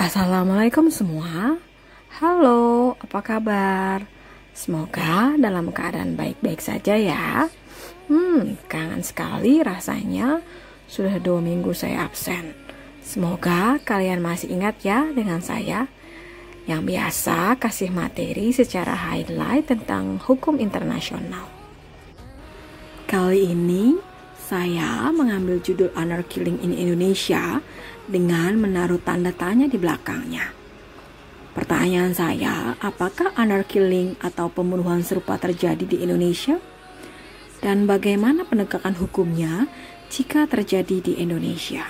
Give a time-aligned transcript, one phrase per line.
[0.00, 1.60] Assalamualaikum semua.
[2.24, 4.08] Halo, apa kabar?
[4.56, 7.52] Semoga dalam keadaan baik-baik saja ya.
[8.08, 10.40] Hmm, kangen sekali rasanya.
[10.88, 12.56] Sudah dua minggu saya absen.
[13.04, 15.84] Semoga kalian masih ingat ya dengan saya
[16.64, 21.44] yang biasa kasih materi secara highlight tentang hukum internasional.
[23.04, 24.00] Kali ini
[24.50, 27.62] saya mengambil judul Honor Killing in Indonesia
[28.10, 30.50] dengan menaruh tanda tanya di belakangnya.
[31.54, 36.58] Pertanyaan saya, apakah honor killing atau pembunuhan serupa terjadi di Indonesia?
[37.62, 39.70] Dan bagaimana penegakan hukumnya
[40.10, 41.86] jika terjadi di Indonesia?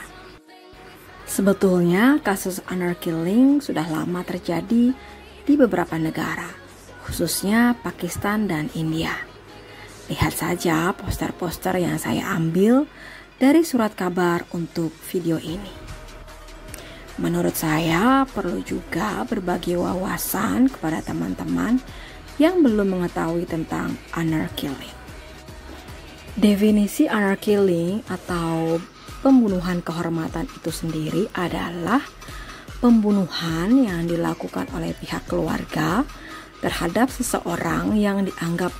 [1.24, 4.92] Sebetulnya kasus honor killing sudah lama terjadi
[5.48, 6.52] di beberapa negara,
[7.08, 9.30] khususnya Pakistan dan India.
[10.10, 12.91] Lihat saja poster-poster yang saya ambil
[13.38, 15.70] dari surat kabar untuk video ini.
[17.23, 21.78] Menurut saya, perlu juga berbagi wawasan kepada teman-teman
[22.42, 24.97] yang belum mengetahui tentang honor killing.
[26.34, 28.83] Definisi honor killing atau
[29.22, 32.03] pembunuhan kehormatan itu sendiri adalah
[32.83, 36.03] pembunuhan yang dilakukan oleh pihak keluarga
[36.64, 38.72] terhadap seseorang yang dianggap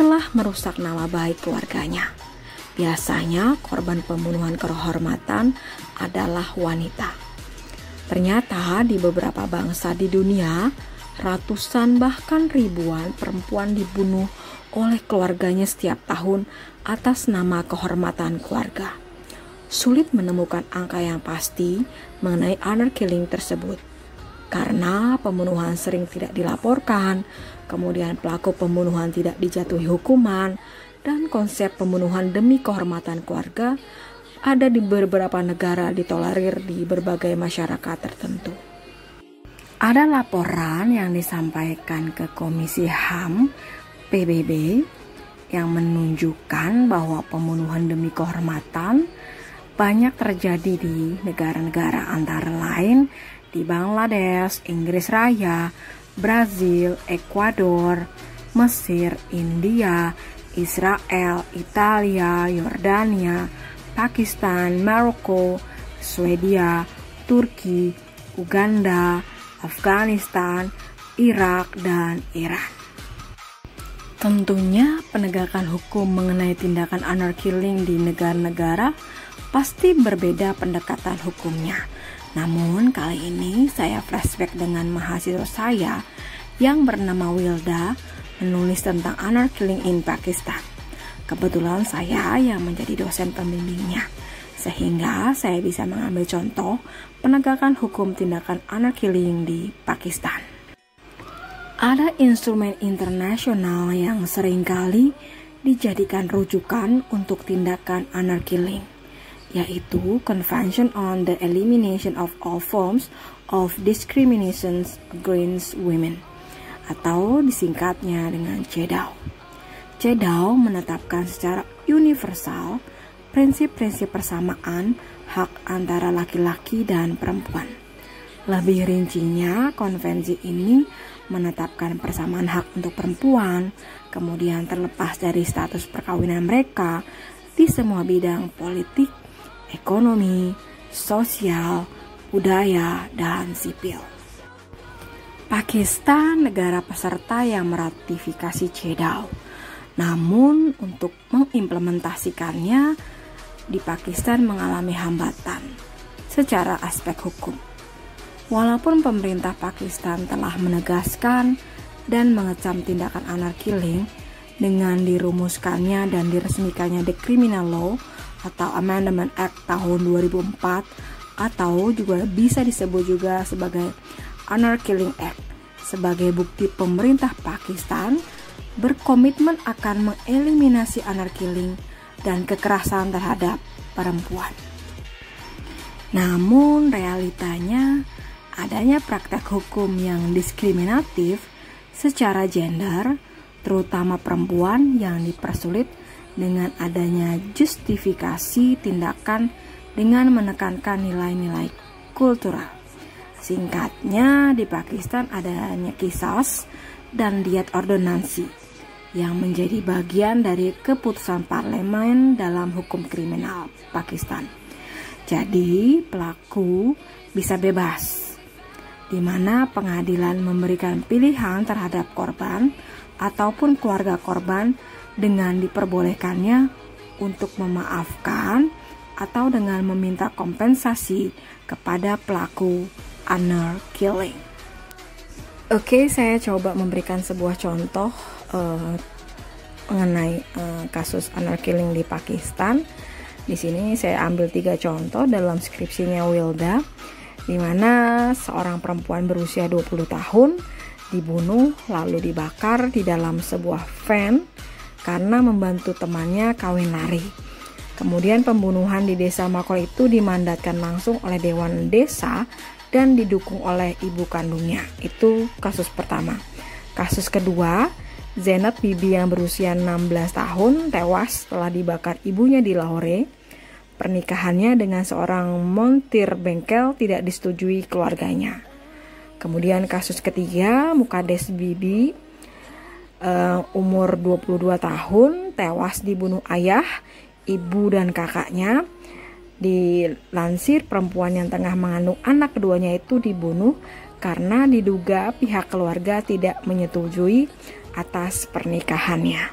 [0.00, 2.16] telah merusak nama baik keluarganya.
[2.72, 5.52] Biasanya korban pembunuhan kehormatan
[6.00, 7.12] adalah wanita.
[8.08, 10.72] Ternyata di beberapa bangsa di dunia,
[11.20, 14.24] ratusan bahkan ribuan perempuan dibunuh
[14.72, 16.48] oleh keluarganya setiap tahun
[16.88, 18.96] atas nama kehormatan keluarga.
[19.68, 21.84] Sulit menemukan angka yang pasti
[22.24, 23.89] mengenai honor killing tersebut
[24.50, 27.22] karena pembunuhan sering tidak dilaporkan,
[27.70, 30.58] kemudian pelaku pembunuhan tidak dijatuhi hukuman,
[31.06, 33.78] dan konsep pembunuhan demi kehormatan keluarga
[34.40, 38.52] ada di beberapa negara ditolerir di berbagai masyarakat tertentu.
[39.80, 43.48] Ada laporan yang disampaikan ke Komisi HAM
[44.12, 44.84] PBB
[45.48, 49.08] yang menunjukkan bahwa pembunuhan demi kehormatan
[49.80, 53.08] banyak terjadi di negara-negara antara lain
[53.50, 55.70] di Bangladesh, Inggris Raya,
[56.14, 58.06] Brazil, Ekuador,
[58.54, 60.14] Mesir, India,
[60.58, 63.46] Israel, Italia, Yordania,
[63.94, 65.58] Pakistan, Maroko,
[66.02, 66.82] Swedia,
[67.26, 67.94] Turki,
[68.38, 69.22] Uganda,
[69.62, 70.70] Afghanistan,
[71.20, 72.70] Irak, dan Iran.
[74.20, 78.92] Tentunya penegakan hukum mengenai tindakan honor killing di negara-negara
[79.48, 81.88] pasti berbeda pendekatan hukumnya
[82.30, 85.94] namun kali ini saya flashback dengan mahasiswa saya
[86.62, 87.98] yang bernama Wilda
[88.38, 90.62] menulis tentang honor killing in Pakistan.
[91.26, 94.06] Kebetulan saya yang menjadi dosen pembimbingnya,
[94.54, 96.78] sehingga saya bisa mengambil contoh
[97.18, 100.38] penegakan hukum tindakan honor killing di Pakistan.
[101.82, 105.10] Ada instrumen internasional yang sering kali
[105.66, 108.99] dijadikan rujukan untuk tindakan honor killing
[109.50, 113.10] yaitu Convention on the Elimination of All Forms
[113.50, 116.22] of Discrimination Against Women
[116.90, 119.14] atau disingkatnya dengan CEDAW.
[120.02, 122.82] CEDAW menetapkan secara universal
[123.30, 124.98] prinsip-prinsip persamaan
[125.30, 127.70] hak antara laki-laki dan perempuan.
[128.50, 130.82] Lebih rincinya, konvensi ini
[131.30, 133.70] menetapkan persamaan hak untuk perempuan,
[134.10, 137.06] kemudian terlepas dari status perkawinan mereka
[137.54, 139.06] di semua bidang politik,
[139.74, 140.54] ekonomi,
[140.90, 141.86] sosial,
[142.30, 143.98] budaya, dan sipil.
[145.50, 149.26] Pakistan negara peserta yang meratifikasi CEDAW.
[149.98, 152.94] Namun untuk mengimplementasikannya
[153.66, 155.62] di Pakistan mengalami hambatan
[156.30, 157.58] secara aspek hukum.
[158.50, 161.58] Walaupun pemerintah Pakistan telah menegaskan
[162.06, 164.06] dan mengecam tindakan honor killing
[164.58, 167.90] dengan dirumuskannya dan diresmikannya The Criminal Law
[168.46, 170.60] atau Amendment Act tahun 2004
[171.40, 173.92] atau juga bisa disebut juga sebagai
[174.48, 175.50] Honor Killing Act
[175.90, 178.22] sebagai bukti pemerintah Pakistan
[178.78, 181.74] berkomitmen akan mengeliminasi honor killing
[182.22, 183.58] dan kekerasan terhadap
[183.98, 184.54] perempuan.
[186.14, 188.06] Namun realitanya
[188.54, 191.42] adanya praktek hukum yang diskriminatif
[191.90, 193.18] secara gender,
[193.66, 195.90] terutama perempuan yang dipersulit
[196.40, 199.52] dengan adanya justifikasi tindakan
[199.92, 201.68] dengan menekankan nilai-nilai
[202.16, 202.72] kultural.
[203.36, 206.64] Singkatnya, di Pakistan adanya kisas
[207.12, 208.48] dan diet ordonansi
[209.12, 214.48] yang menjadi bagian dari keputusan parlemen dalam hukum kriminal Pakistan.
[215.28, 216.96] Jadi, pelaku
[217.36, 218.30] bisa bebas
[219.10, 222.70] di mana pengadilan memberikan pilihan terhadap korban
[223.18, 224.78] ataupun keluarga korban
[225.20, 226.72] dengan diperbolehkannya
[227.20, 228.72] untuk memaafkan
[229.20, 231.28] atau dengan meminta kompensasi
[231.68, 232.88] kepada pelaku
[233.28, 234.34] honor killing.
[235.70, 238.10] Oke, saya coba memberikan sebuah contoh
[238.56, 238.96] uh,
[239.92, 242.82] mengenai uh, kasus honor killing di Pakistan.
[243.44, 246.80] Di sini saya ambil tiga contoh dalam skripsinya Wilda
[247.44, 250.50] di mana seorang perempuan berusia 20 tahun
[251.10, 254.46] dibunuh lalu dibakar di dalam sebuah van
[255.02, 257.22] karena membantu temannya kawin lari.
[257.96, 262.48] Kemudian pembunuhan di desa Makol itu dimandatkan langsung oleh Dewan Desa
[262.88, 264.80] dan didukung oleh ibu kandungnya.
[265.04, 266.40] Itu kasus pertama.
[266.96, 267.92] Kasus kedua,
[268.40, 273.40] Zenat Bibi yang berusia 16 tahun tewas setelah dibakar ibunya di Lahore
[274.00, 278.64] Pernikahannya dengan seorang montir bengkel tidak disetujui keluarganya.
[279.36, 282.16] Kemudian kasus ketiga, Mukades Bibi
[283.20, 286.84] uh, umur 22 tahun tewas dibunuh ayah,
[287.46, 288.84] ibu dan kakaknya.
[289.60, 293.76] Dilansir perempuan yang tengah mengandung anak keduanya itu dibunuh
[294.16, 297.48] karena diduga pihak keluarga tidak menyetujui
[297.92, 299.52] atas pernikahannya.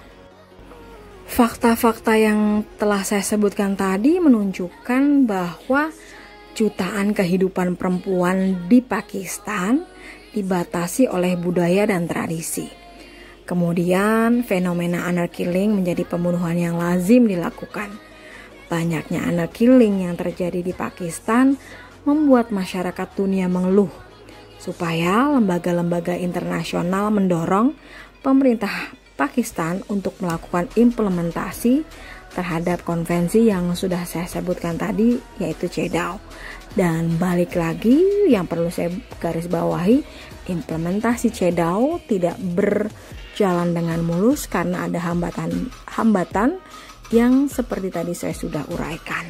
[1.27, 5.91] Fakta-fakta yang telah saya sebutkan tadi menunjukkan bahwa
[6.55, 9.83] jutaan kehidupan perempuan di Pakistan
[10.31, 12.76] dibatasi oleh budaya dan tradisi.
[13.47, 17.95] Kemudian, fenomena honor killing menjadi pembunuhan yang lazim dilakukan.
[18.67, 21.55] Banyaknya honor killing yang terjadi di Pakistan
[22.03, 23.87] membuat masyarakat dunia mengeluh
[24.59, 27.71] supaya lembaga-lembaga internasional mendorong
[28.19, 31.87] pemerintah Pakistan untuk melakukan implementasi
[32.35, 36.19] terhadap konvensi yang sudah saya sebutkan tadi yaitu CEDAW.
[36.77, 40.05] Dan balik lagi yang perlu saya garis bawahi,
[40.45, 42.37] implementasi CEDAW tidak
[43.37, 46.57] berjalan dengan mulus karena ada hambatan-hambatan
[47.13, 49.29] yang seperti tadi saya sudah uraikan.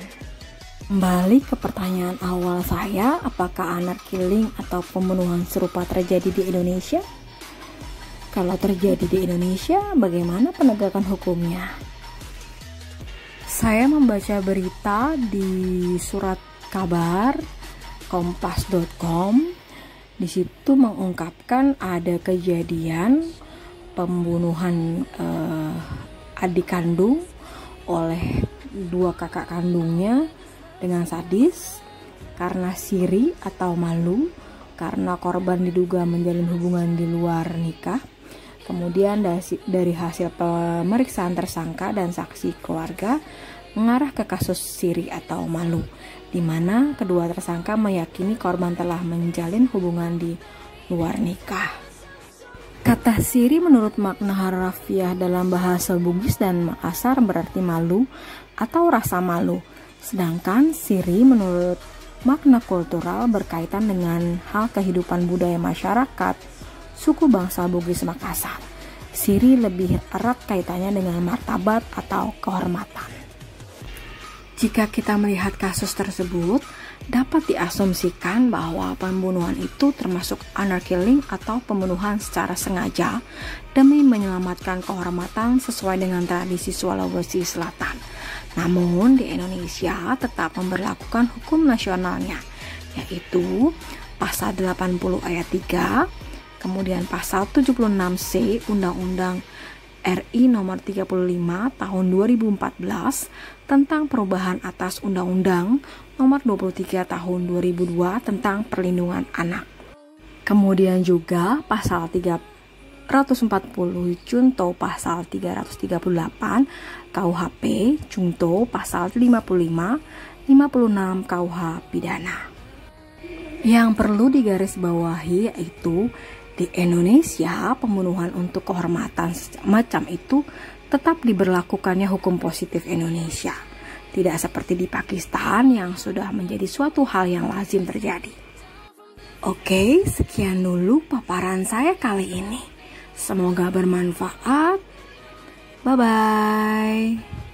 [0.88, 7.04] Kembali ke pertanyaan awal saya, apakah anak killing atau pembunuhan serupa terjadi di Indonesia?
[8.31, 11.68] Kalau terjadi di Indonesia, bagaimana penegakan hukumnya?
[13.44, 16.39] Saya membaca berita di surat
[16.71, 17.36] kabar
[18.07, 19.36] kompas.com.
[20.15, 23.46] Di situ mengungkapkan ada kejadian
[23.97, 25.73] pembunuhan eh,
[26.45, 27.25] adik kandung
[27.89, 30.29] oleh dua kakak kandungnya
[30.77, 31.81] dengan sadis
[32.38, 34.29] karena siri atau malu
[34.77, 37.97] karena korban diduga menjalin hubungan di luar nikah
[38.67, 39.23] Kemudian
[39.63, 43.15] dari hasil pemeriksaan tersangka dan saksi keluarga
[43.79, 45.88] mengarah ke kasus siri atau malu,
[46.35, 50.35] di mana kedua tersangka meyakini korban telah menjalin hubungan di
[50.91, 51.86] luar nikah.
[52.87, 58.07] Kata siri menurut makna harafiah dalam bahasa Bugis dan Makassar berarti malu
[58.55, 59.59] atau rasa malu.
[59.99, 61.75] Sedangkan siri menurut
[62.23, 66.39] makna kultural berkaitan dengan hal kehidupan budaya masyarakat,
[66.95, 68.55] suku bangsa Bugis Makassar.
[69.11, 73.16] Siri lebih erat kaitannya dengan martabat atau kehormatan.
[74.57, 76.65] Jika kita melihat kasus tersebut,
[77.06, 83.21] dapat diasumsikan bahwa pembunuhan itu termasuk honor killing atau pembunuhan secara sengaja
[83.78, 88.02] demi menyelamatkan kehormatan sesuai dengan tradisi Sulawesi Selatan.
[88.57, 92.42] Namun di Indonesia tetap memperlakukan hukum nasionalnya,
[92.97, 93.69] yaitu
[94.18, 99.45] pasal 80 ayat 3 Kemudian pasal 76C Undang-Undang
[100.07, 101.04] RI nomor 35
[101.76, 105.83] tahun 2014 tentang perubahan atas Undang-Undang
[106.16, 107.92] nomor 23 tahun 2002
[108.23, 109.68] tentang perlindungan anak.
[110.47, 113.11] Kemudian juga pasal 340
[114.23, 117.64] Junto pasal 338 KUHP
[118.07, 121.59] Junto pasal 55 56 KUH
[121.92, 122.47] pidana.
[123.68, 126.07] Yang perlu digarisbawahi yaitu
[126.57, 129.30] di Indonesia, pembunuhan untuk kehormatan
[129.69, 130.42] macam itu
[130.90, 133.54] tetap diberlakukannya hukum positif Indonesia.
[134.09, 138.33] Tidak seperti di Pakistan yang sudah menjadi suatu hal yang lazim terjadi.
[139.45, 142.61] Oke, sekian dulu paparan saya kali ini.
[143.14, 144.81] Semoga bermanfaat.
[145.85, 147.46] Bye bye.